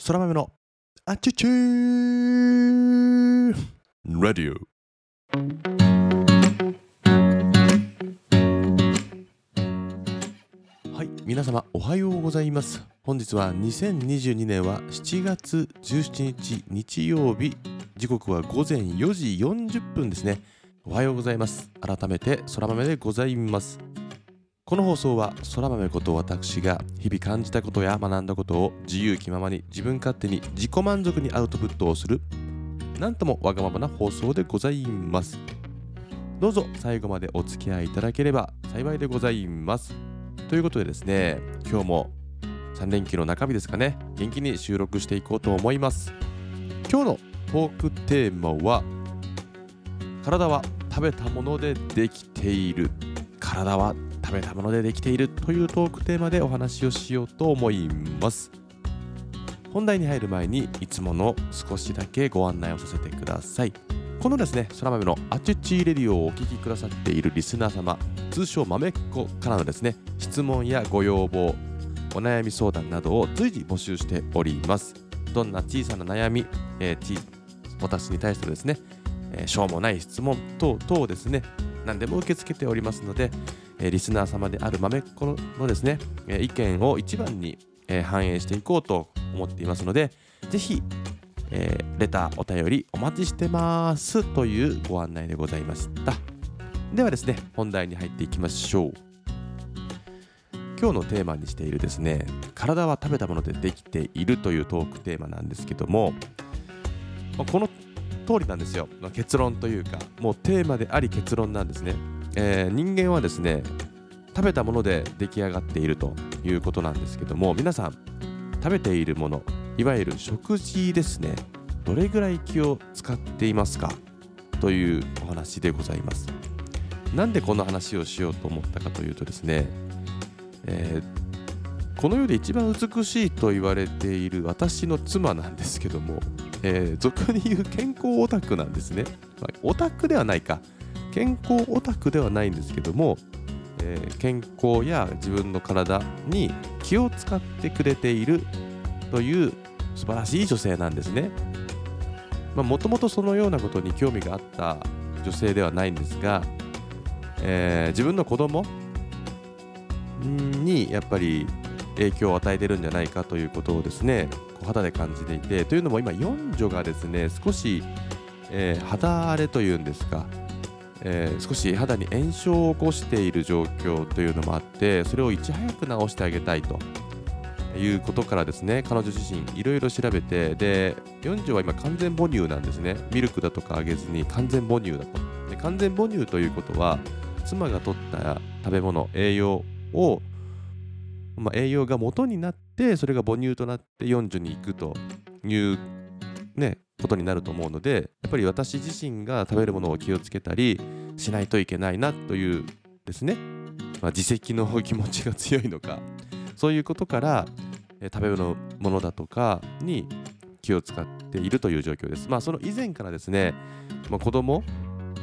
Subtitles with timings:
[0.00, 0.50] そら豆の
[1.04, 3.52] あちゅちゅー。
[4.06, 4.54] ラディオ
[10.96, 12.82] はい皆様おはようございます。
[13.02, 17.54] 本日は2022年は7月17日日曜日。
[17.98, 20.40] 時刻は午前4時40分ですね。
[20.82, 21.68] おはようございます。
[21.82, 23.78] 改めてそら豆でございます
[24.70, 32.20] この放送はそら豆こと私が日々感じたことや学んだことを自由気ままに自分勝手に自己満足にアウトプットをする
[33.00, 35.36] なんともわがままな放送でございます
[36.38, 39.92] どうぞ最後までお付き合いいただければ幸いでございます
[40.48, 42.12] ということでですね今日も
[42.76, 46.12] 3連休の中日ですかね元気に収録していこうと思います
[46.88, 47.18] 今日の
[47.50, 48.84] トークテーマは
[50.24, 52.88] 体は食べたものでできている
[53.40, 53.96] 体は
[54.30, 57.88] 食べたものでできているというトークテーマでお話をしようと思い
[58.20, 58.52] ます。
[59.72, 63.72] 本題に入る前にいつもの少しだけご案内をさせてください。
[64.20, 67.98] このですね空豆のアチュチーレディオをお聞きくださっているリスナー様
[68.30, 71.56] 通称豆っ子からのですね質問やご要望
[72.14, 74.94] お悩み相談などを随時募集しております。
[75.34, 76.46] どんな小さな悩み、
[76.78, 77.18] えーち
[77.82, 78.78] 私に対してですね、
[79.32, 81.42] えーしょうもない質問等々ですね
[81.84, 83.32] 何でも受け付けておりますので、
[83.88, 87.56] リスナー様である豆っ子のですね、え意見を一番に、
[87.88, 90.10] え反映していこうと思っていますので
[90.50, 90.82] ぜひ、
[91.50, 96.14] えーレターお便りお待ちしてますというご案内でございました。
[96.94, 98.92] ではですね本題に入っていきましょう。
[100.80, 106.14] 今日のテーマにしているですね体は食べたものでできているというトークテーマなんですけども
[107.52, 107.68] この
[108.26, 108.88] 通りなんですよ。
[109.12, 111.94] 結論というかもうテーマであり結論なんですね、
[112.36, 113.62] えー人間はですね
[114.34, 116.14] 食べたもので出来上がっていると
[116.44, 117.92] いうことなんですけども皆さん
[118.62, 119.42] 食べているもの
[119.76, 121.34] いわゆる食事ですね
[121.84, 123.90] どれぐらい気を使っていますか？
[124.60, 126.28] というお話でございます。
[127.14, 129.66] なんでこの話をしようと思ったかというとですね、
[130.66, 131.20] えー
[132.00, 136.20] この世で一番美しいと言われている私の妻なんですけども、
[136.62, 139.04] えー俗に言う健康オタクなんですね、
[139.40, 140.60] まあオタクではないか。
[141.12, 143.16] 健康オタクではないんですけども、
[143.82, 148.44] えー健康や自分の体に気を使ってくれている
[149.10, 149.52] という
[149.94, 151.30] 素晴らしい女性なんですね。
[152.54, 154.76] もともとそのようなことに興味があった
[155.24, 156.42] 女性ではないんですが、
[157.42, 158.64] えー自分の子供
[160.22, 161.46] にやっぱり
[161.96, 164.28] 影響を与えてるんじゃないかということをですね
[164.64, 167.82] 肌で感じていてというのも今四女がですね少し、
[168.50, 170.26] えー肌荒れというんですか、
[171.02, 176.78] えー少し肌に炎症を起こしている状況というのもあってそれをいち早く治してあげたいと
[177.76, 182.96] いうことからですね彼女自身いろいろ調べてで四女は今完全母乳なんですね。
[183.12, 185.06] ミルクだとかあげずに完全母乳だと。
[185.50, 186.98] で完全母乳ということは
[187.44, 190.22] 妻が取った食べ物栄養を
[191.40, 194.94] まあ、栄養が元になってそれが母乳となって四女に行くと
[195.42, 195.78] いう、
[196.54, 200.80] ね、ことになると思うのでやっぱり私自身が食べるものを気をつけたり
[201.16, 202.64] しないといけないなという
[203.04, 203.34] ですね、
[204.00, 205.98] まあ、自責の気持ちが強いのか
[206.56, 207.46] そういうことから
[208.00, 210.06] えー食べ物ものだとかに
[210.62, 212.28] 気を使っているという状況です。
[212.28, 213.54] まあその以前からですね、
[214.08, 214.62] まあ、子供、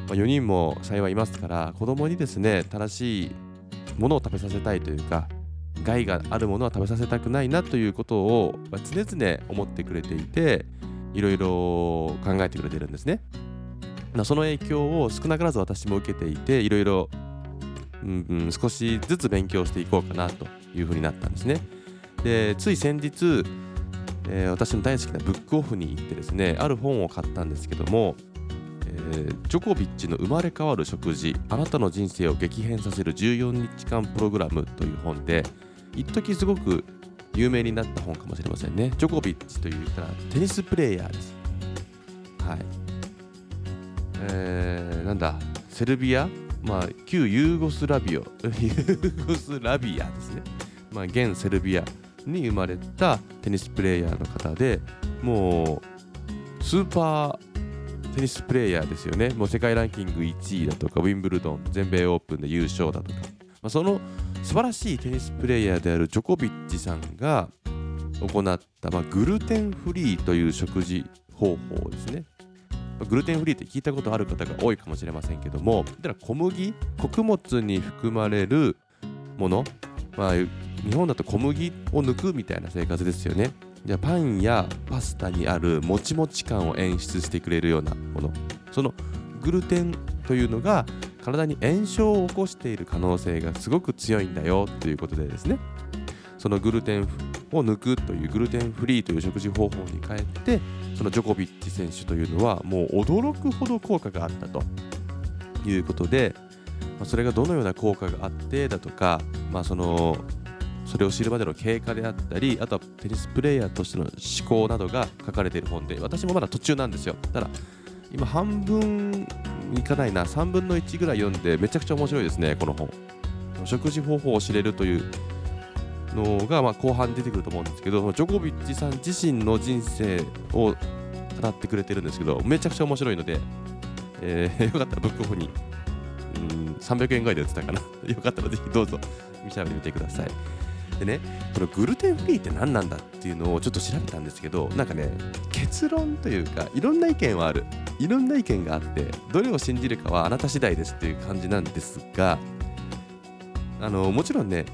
[0.07, 3.35] まあ、4人も幸いいますから子供にですね正しい
[3.97, 5.27] ものを食べさせたいというか
[5.83, 8.55] 害があるものは食べさせたくないなということを
[8.91, 10.65] 常々思ってくれていて
[11.13, 11.47] いろいろ
[12.23, 13.21] 考えてくれてるんですね。
[14.23, 17.09] その影響を少なからず私も受けていていろいろ
[18.51, 21.59] 少しずつ勉強していこうかなというふうになったんですね。
[22.23, 23.43] でつい先日、
[24.29, 28.15] えー私の大好きなブックオフに行ってですねある本を買ったんですけども、
[28.85, 35.43] えージョコビッチの生まれ変わる食事あなたの人生を激変させる14日間プログラムという本で
[35.95, 36.83] 一時すごく
[37.37, 38.91] 有名になった本かもしれませんね。
[38.97, 41.35] ジョコビッチというたらテニスプレーヤーです。
[42.39, 42.59] はい。
[44.21, 45.35] えー、なんだ？
[45.69, 46.27] セルビア？
[46.63, 50.41] まあ旧ユーゴスラビオ ユーゴスラビアですね。
[50.91, 51.85] まあ現セルビア
[52.25, 54.79] に生まれたテニスプレーヤーの方で
[55.21, 55.81] も
[56.59, 59.29] うスーパーテニスプレーヤーですよね。
[59.29, 63.19] もう世界ランキング1位だとかウィンブルドン全米オープンで優勝だとか、
[63.61, 64.01] まあ、その
[64.47, 67.49] 素晴らしいテニスプレーヤーであるジョコビッチさんが
[68.21, 71.03] 行った、まあ、グルテンフリーという食事
[71.33, 72.23] 方法ですね。
[73.09, 78.77] グルテンフリーって聞いたことある方が多いかもしれませんけどもだから小麦穀物に含まれる
[79.37, 79.65] もの、
[80.15, 80.47] まあ、日
[80.95, 83.51] 本だと小麦を抜くみたいな生活ですよね。
[83.83, 88.31] じゃあパンやパスタにあるもちもち感を演出してくれるようなもの。
[88.71, 88.93] その
[89.41, 89.93] グルテン
[90.25, 90.85] というのが
[91.27, 95.59] 体に炎症を起こしている可能性がすごく強いんだよということでですね。
[96.37, 97.01] そのグルテン
[97.51, 100.61] を抜くというグルテンフリーという食事方法に変えて
[100.95, 104.61] そのジョコビッチ選手というのはもう驚くほど効果があったと
[105.65, 106.33] いうことで、
[106.99, 109.19] ま、それがどのような効果があってだとか、
[109.51, 110.15] まあ、その
[110.85, 117.15] それを知るまでの経過であったりあとはテニスプレーヤーとしての思考などが書かれている本で私もまだ途中なんですよ。
[117.33, 117.49] ただ
[118.13, 119.27] 今半分
[119.75, 120.23] いかないな。
[120.23, 122.55] 3分の1ぐらい読んでめちゃくちゃ面白いですね。
[122.55, 122.89] この本。
[123.65, 125.11] 食事方法を知れるという
[126.15, 130.21] のがまあ後半出てくると思うんですけどジョコビッチさん自身の人生
[130.53, 130.73] を
[131.41, 133.39] 語ってくれてるんですけどめちゃくちゃ面白いので、
[134.21, 135.49] えー、 よかったらブックオフに
[136.51, 137.81] うん300円ぐらいで売ってたかな。
[138.07, 138.99] よかったらぜひどうぞ
[139.43, 140.27] 見調べてみてください。
[140.99, 141.19] でね
[141.53, 145.09] このグルテンフリーって何なんだっていうのをちょっと調べたんですけどなんかね
[145.51, 147.65] 結論というかいろんな意見はある。
[147.99, 152.37] いろんな意見があってどれを信じるかはあなた次第ですっていう感じなんですが
[153.81, 154.65] あのもちろんね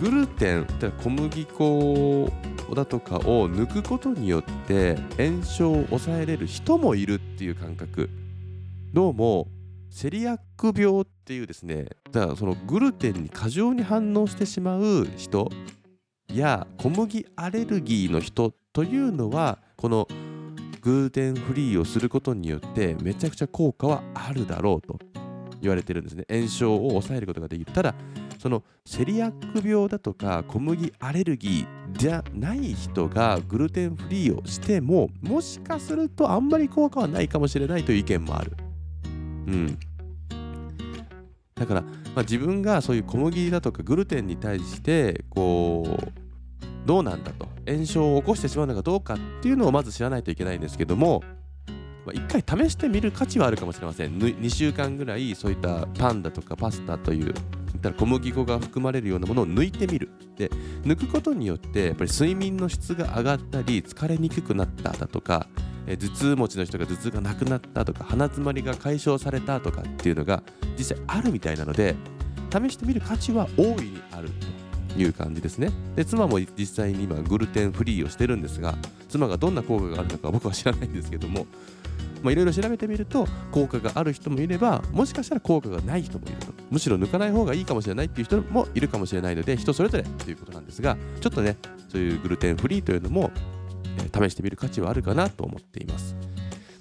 [0.00, 0.66] グルテン
[1.02, 2.30] 小麦粉
[2.74, 8.10] だとかを抜くことによって炎症を抑えれる人もいるっていう感覚。
[8.92, 9.48] どうも
[9.90, 15.50] セリアック病っていうですねだからそのグルテンに過剰に反応してしまう人
[16.32, 20.06] や小麦アレルギーの人というのはこの
[20.80, 24.98] グルテンフリーをすることによってめちゃくちゃ効果はあるだろうと。
[25.60, 26.24] 言われてるんですね。
[26.30, 27.72] 炎症を抑えることができる。
[27.72, 27.94] ただ
[28.38, 38.52] そのセリアック病だとか小麦アレルギーじゃない人がグルテンフリーをしてももしかするとあんまり効果はないかもしれないという意見もある。
[39.48, 39.78] うん、
[41.54, 51.22] だから、まあ、自分がそういう小麦だとかグルテンに対してこうどうなんだと炎症を起こしてしまうのかどうかっていうのをまず知らないといけないんですけども
[52.08, 54.18] まあ、回試してみる価値はあるかもしれません。
[54.18, 57.34] 2週間ぐらいそういったパンだとかパスタという
[57.98, 60.08] 小麦粉が含まれるようなものを抜いてみる。
[60.36, 60.48] で
[60.84, 65.48] 抜くことによってやっぱり睡眠の質が上がったり疲れにくくなっただとか
[65.88, 70.42] え頭痛持ちの人が頭痛がなくなったとか鼻づまりが解消されたとかっていうのが
[70.76, 71.96] 実際あるみたいなので
[72.52, 74.28] 試してみる価値は大いにある
[74.94, 75.70] という感じですね。
[75.96, 78.76] で妻も実際に今グルテンフリーをしてるんですが
[79.08, 81.46] 妻がどんな効果があるのか僕は知らないんですけども
[82.24, 86.52] いろいろ調べてみると効果がある人もいればもしかしたら効果がない人もいると。
[86.70, 91.56] むしろ抜かない方がいいかもしれないっていう人もいるかもしれないので人それぞれということなんですがちょっとね
[91.88, 93.30] そういうグルテンフリーというのも、
[93.98, 96.14] 試してみる価値はあるかなと思っています。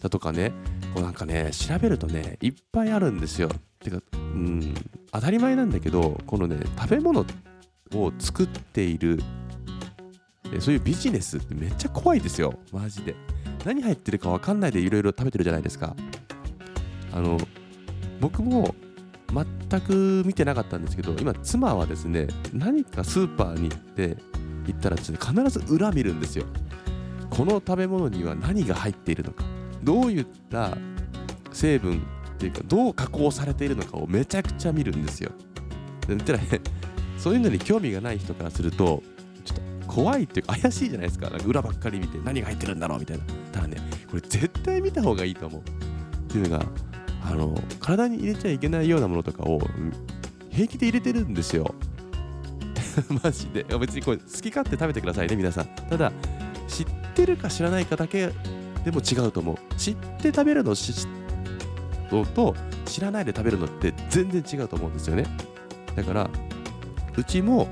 [0.02, 0.52] だとかね
[0.94, 3.50] こうなんかね調べるとねいっぱいあるんですよ。
[3.80, 4.74] てかうん
[5.12, 7.26] 当たり前なんだけどこのね食べ物
[7.94, 9.20] を作っている
[10.60, 12.54] そういうビジネスってめっちゃ怖いですよ。
[12.72, 13.16] マジで。
[13.66, 15.96] 何入ってるか分かんないでいろいろ食べてるじゃないですか。
[17.12, 17.38] あの
[18.22, 18.76] 僕も
[19.70, 24.18] 全く見てなかったんですけど今妻はですね何かスーパーに行って
[24.68, 26.46] 行ったらですね必ず裏見るんですよ。
[27.30, 29.44] この食べ物には何が入っているのか
[29.84, 30.78] どういった
[31.52, 32.02] 成分
[32.36, 35.32] っていうかどう加工されているのかをめちゃくちゃ見るんですよ。
[36.08, 36.46] でたらね
[37.18, 39.02] そういうのに興味がない人からすると
[39.44, 39.58] ちょっ
[39.88, 41.30] と怖いっていうか怪しいじゃないですか。
[41.30, 43.24] なんか裏ばっかり見て何が入ってるんだろうみたいな。
[43.52, 43.78] ただね
[44.10, 45.62] これ絶対見た方がいいと思う。
[45.62, 45.64] っ
[46.30, 46.66] ていうのが
[47.24, 49.60] あの体に入れちゃいけないようなものとかを
[50.50, 51.74] 平気で入れてるんですよ。
[53.24, 53.66] マジで。
[53.80, 55.66] 別にこれ好き勝手食べてくださいね皆さん。
[55.90, 56.12] ただ
[57.24, 58.32] ってるか知らないかだけ
[58.86, 59.58] でも違うと思う。
[59.76, 62.56] 知って食べるのと
[62.86, 65.26] 知らないで食べるのって全然違うと思うんですよね。
[65.96, 66.30] だから
[67.18, 67.68] うちも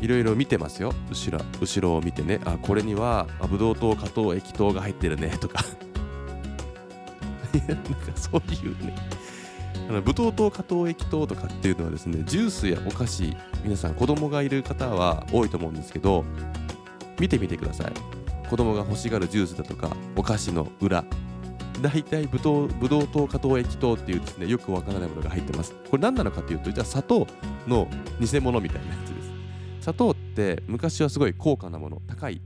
[0.00, 0.92] いろいろ見てますよ。
[1.08, 2.40] 後ろ後ろを見てね。
[2.44, 5.38] あこれにはブドウ糖加糖液糖が入ってるね。
[5.40, 5.64] とか。
[7.68, 7.84] なんか
[8.16, 8.94] そういうね。
[9.88, 16.24] あのブドウ糖加糖液糖とかっていうのはですねジュースやお菓子皆さん子供がいる方は多いと思うんですけど
[17.20, 18.15] 見てみてください。
[18.48, 21.04] 子供が欲しがるジュースだとかお菓子の裏。
[21.82, 25.74] 大体ブドウブドウ糖加糖液糖っていうですねよくわからないものが入ってます。
[25.90, 27.26] これ何なのかというとじゃあ砂糖
[27.66, 27.88] の
[28.18, 29.30] 偽物みたいなやつです。
[29.82, 32.40] 砂糖って昔はすごい高価なもの高い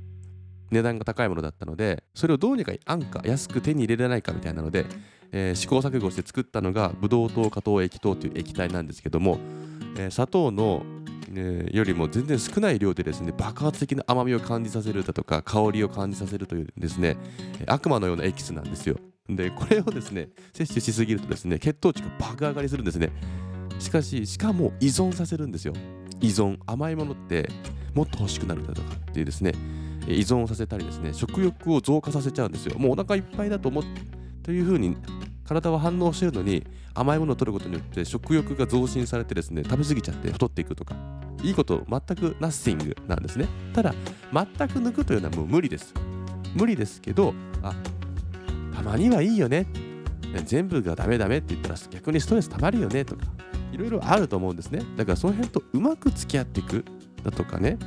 [0.71, 4.87] 値段が高いものだったのでそれをどうにか安価安く手に入れられないかみたいなので、
[5.33, 9.39] えー、試行錯誤して作ったのがブドウ糖加糖液糖という液体なんですけども、
[9.97, 10.83] えー、砂糖の、
[11.33, 17.17] えー、よりも全然少ない量でですね爆発的な甘みを感じさせるだとか香りを感じさせるというですね
[17.67, 18.97] 悪魔のようなエキスなんですよ。
[19.29, 23.11] でこれをですね摂取しすぎるとですね血糖値が爆上がりするんですね。
[23.79, 25.75] しかししかも依存させるんですよ。
[26.21, 27.49] 依存甘いものって
[27.95, 29.53] もっと欲しくなるだとかっていうですね
[30.07, 32.79] 依存させたりですね食欲を増加させちゃうんですよ。
[32.79, 33.85] もうお腹いっぱいだと思っ
[34.43, 34.97] というふうに
[35.51, 36.65] 体は反応してるのに
[36.95, 40.95] 甘いものを取ることによって食欲が増進されてですね食べ過ぎちゃって太っていくとか。
[41.43, 43.49] いいこと全くナッシングなんですね。
[43.73, 43.95] ただ
[44.33, 45.95] 全く抜くというのはもう無理です。
[46.55, 47.75] 無理ですけどあ
[48.75, 49.67] たまにはいいよね。
[50.45, 53.25] 全部がダメダメって言ったら逆にストレスたまるよねとか
[53.73, 54.83] いろいろあると思うんですね。
[54.97, 56.85] だからその辺とうまく付き合っていく
[57.25, 57.79] だとかね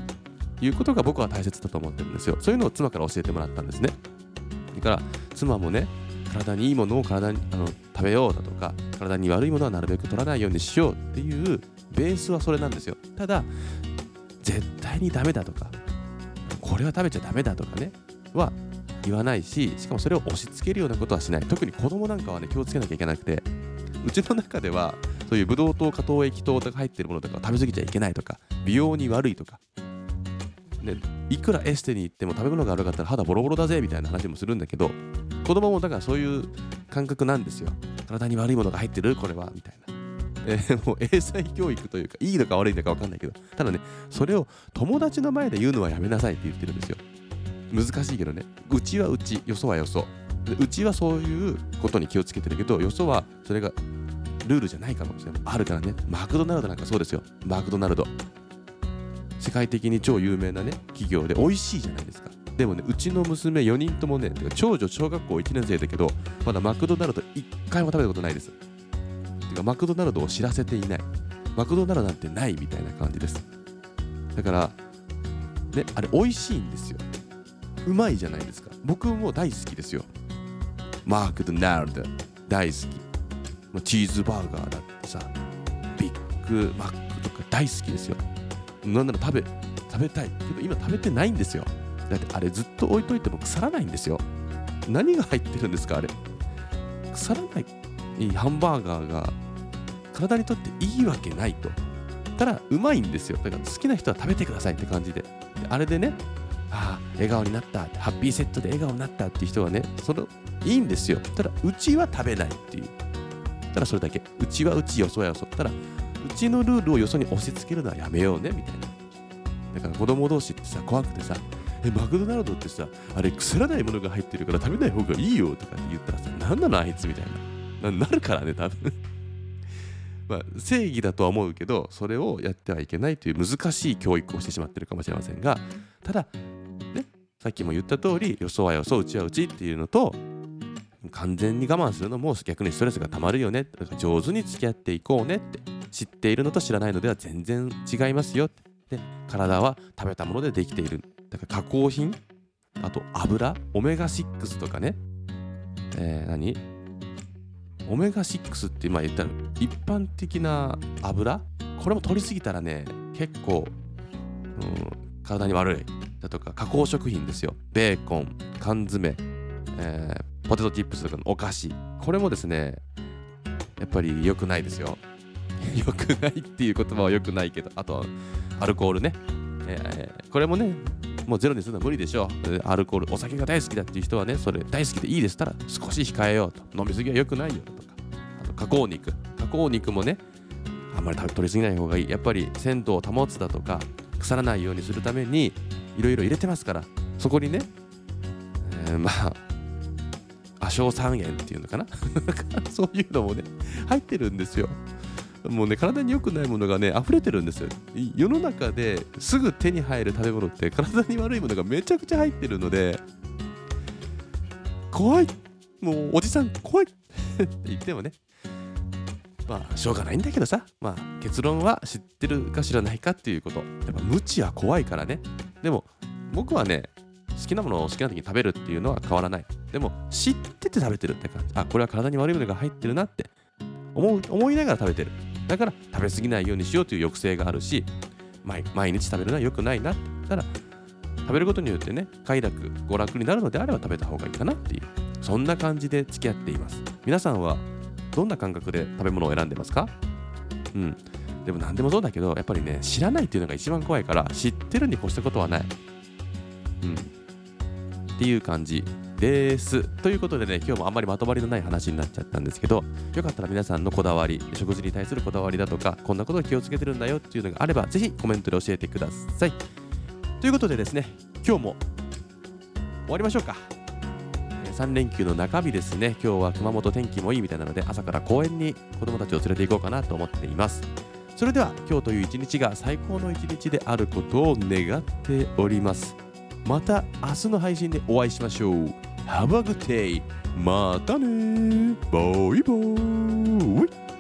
[0.60, 2.38] いうことが僕は大切だと思ってるんですよ。
[2.40, 3.90] そういうのを妻から教えてもらったんですね。
[4.76, 5.02] だから
[5.36, 5.88] 妻もね
[6.34, 11.62] 体にいいものを体にあの食べようだとか体に悪いものはなるべく取らないようにしようっていう
[11.92, 12.98] ベースはそれなんですよ。
[13.16, 13.44] ただ
[14.42, 15.68] 絶対にダメだとか
[16.60, 17.92] これは食べちゃダメだとかね
[18.34, 18.52] は
[19.04, 21.42] 言わないししかもそれを押し付けるようなことはしない。
[21.46, 23.44] 特に子供なんかはね気をつけなきゃいけなくて
[24.06, 24.96] うちの中では
[25.30, 29.60] そういうブドウ糖加糖液糖とか入ってるものとか食べ過ぎちゃいけないとか美容に悪いとか
[30.84, 30.98] ね、
[31.30, 34.92] いくらエステに行っても食べ物が悪かったら肌ボロボロだぜみたいな話もするんだけど
[35.44, 36.46] 子供もだからそういう
[36.90, 37.70] 感覚なんですよ。
[38.08, 39.16] 体に悪いものが入ってる？
[39.16, 39.52] これは。
[39.54, 39.94] みたいな、
[40.48, 43.34] えー、もう英才教育というかいいのか悪いのか分かんないけど。
[43.56, 46.98] ただねそれを友達の前で言うのはやめなさいって言ってるんですよ。
[47.74, 48.44] 難しいけどね。
[48.70, 50.06] うちはうちよそはよそ。
[50.60, 53.72] うちはそういうことに気をつけてるけどよそはそれが
[54.48, 55.42] ルールじゃないかもしれない。
[55.46, 55.94] あるからね。
[56.08, 57.22] マクドナルドなんかそうですよ。
[57.46, 58.06] マクドナルド。
[59.40, 62.30] 世界的に超有名なね企業で美味しいじゃないですか。
[62.58, 66.10] でもねうちの娘4人ともね長女小学校1年生だけど
[66.46, 68.52] まだマクドナルド1回も食べたことないです。
[69.50, 71.00] てかマクドナルドを知らせていない。
[71.56, 73.44] マクドナルドなんてないみたいな感じです。
[74.36, 74.70] だから
[75.76, 76.98] ねあれ美味しいんですよ。
[77.88, 78.70] うまいじゃないですか。
[78.86, 80.04] 僕も大好きですよ。
[81.06, 82.04] マクドナルド
[82.48, 83.82] 大好き。
[83.82, 85.20] チーズバーガーだってさ
[85.98, 88.16] ビッグマックとか大好きですよ。
[88.86, 89.44] なんなら食べ
[89.92, 90.30] 食べたい。
[90.30, 91.66] けど今食べてないんですよ。
[92.18, 94.20] だってあれずっと置いといても腐らないんですよ。
[94.88, 96.10] 何が入ってるんですかあれ。
[97.14, 99.34] 腐らないハンバーガーが
[100.14, 101.70] 体にとっていいわけないと。
[102.38, 103.38] ただうまいんですよ。
[103.44, 105.24] だから好きな人は食べてくださいって感じで。
[105.70, 106.14] あれでね
[106.72, 110.28] ああ笑顔になったハッピーセットで笑顔になったっていう人はねその
[110.66, 111.20] いいんですよ。
[111.36, 112.90] ただうちは食べないっていう。
[113.74, 114.22] ただそれだけ。
[114.40, 115.46] うちはうちよそはよそ。
[115.46, 118.88] ただうちのルールをよそに押し付けるのはやめようねみたいな。
[119.76, 121.36] だから子供同士ってさ怖くてさ
[121.86, 127.26] えマクドナルドってさあれ腐らないものが入ってるから食べない方がいいよとかって言ったらさ何なのあいつみたい
[127.82, 127.92] な。
[127.92, 128.94] なるからね多分。
[130.30, 135.58] まあ正義だとは思うけどそれをやってはいけないという難しい教育をしてしまってるかもしれませんが
[136.02, 136.28] ただ
[136.96, 137.06] ね
[137.38, 140.16] さっきも言った通りよそはよそうちはうちっていうのと
[141.12, 143.68] 完全に我慢するのも逆にストレスがたまるよね。
[143.98, 145.60] 上手に付き合っていこうねって
[145.92, 148.50] 知っているのと知らないのでは全然違いますよ
[148.90, 151.13] で体は食べたものでできている。
[151.34, 152.14] だか加工品？
[152.82, 153.56] あと油？
[153.74, 154.96] オメガ6とかね。
[155.98, 156.56] えー、何？
[157.90, 161.42] オメガ6って今言ったら一般的な油？
[161.82, 166.04] これも取りすぎたらね結構、うん、体に悪い。
[166.22, 167.56] だとか加工食品ですよ。
[167.74, 169.16] ベーコン缶詰、
[169.78, 171.74] えー、ポテトチップスとかのお菓子。
[172.00, 172.76] これもですね
[173.80, 174.98] やっぱり良くないですよ。
[175.76, 178.06] 良くないっていう言葉は良くないけどあと
[178.60, 179.14] アルコールね、
[179.68, 180.74] えー、これもね
[181.28, 182.28] もうゼロにするのは無理でしょう。
[182.66, 185.38] アルコールお酒が大好きだっていう人はねそれ大好きでいいです。
[185.38, 186.62] たら少し控えようと。
[186.78, 187.80] 飲みすぎは良くないよとか。
[188.44, 189.12] あと加工肉。
[189.38, 190.18] 加工肉もね
[190.96, 192.10] あんまり取りすぎない方がいい。
[192.10, 193.80] やっぱり鮮度を保つだとか
[194.20, 195.54] 腐らないようにするために
[195.98, 196.84] いろいろ入れてますから。
[197.18, 197.60] そこにね、
[198.88, 199.34] えー、まあ
[200.60, 201.86] 亜硝酸塩っていうのかな。
[202.70, 203.44] そういうのもね
[203.88, 204.68] 入ってるんですよ。
[205.50, 207.70] もうね体に良くないものがね溢れてるんですよ。
[208.16, 213.00] 世の中ですぐ手に入る食べ物って体に悪いものがめちゃくちゃ入ってるので
[214.92, 215.28] 怖い。
[215.82, 216.86] もうおじさん怖い。
[216.86, 218.12] って言ってもね。
[219.48, 220.66] まあしょうがないんだけどさ。
[220.80, 223.60] まあ結論は知ってるか知らないかっていうこと。
[223.60, 225.20] やっぱ無知は怖いからね。
[225.62, 225.84] でも
[226.32, 226.84] 僕はね
[227.30, 229.46] 好きなものを好きな時に食べるっていうのは変わらない。
[229.74, 231.54] でも知ってて食べてるって感じ。
[231.56, 233.30] あこれは体に悪いものが入ってるなって
[233.94, 235.12] 思う思いながら食べてる。
[235.48, 237.84] だから食べ過ぎないようにしようという抑制があるし
[238.44, 239.94] 毎日食べるのは良くないな。
[240.28, 240.44] ただ
[241.18, 244.82] 食べることによってね快楽娯楽になるのであれば食べた方がいいかなっていう
[245.22, 246.82] そんな感じで付き合っています。
[247.06, 247.58] 皆さんは
[248.12, 249.88] どんな感覚で食べ物を選んでますか？
[250.76, 250.98] うん。
[251.46, 255.66] でも何でもそうだけどやっぱりね知らないっていうのが一番怖いから知ってるに越したことはない。
[256.84, 256.94] うん。
[256.94, 258.84] っていう感じ。
[259.24, 259.84] です。
[260.02, 262.84] ということでね、今日もあんまりまとまりのない話になっちゃったんですけど、
[263.16, 269.54] よかったら皆さんのこだわり、食事に対するこだわりだとか、こんなことを気をつけてるんだよっていうのがあれば、ぜひコメントで教えてください。
[270.42, 271.76] ということでですね、今日も
[273.06, 273.56] 終わりましょうか。
[274.76, 280.82] 3連休の中日ですね、今日は熊本天気もいいみたいなので、朝から公園に子供たちを連れて行こうかなと思っています。
[281.38, 286.14] それでは今日という一日が最高の一日であることを願っております。
[286.68, 289.13] また明日の配信でお会いしましょう。
[289.26, 290.22] Have a good day!
[290.58, 294.13] またねバイバイ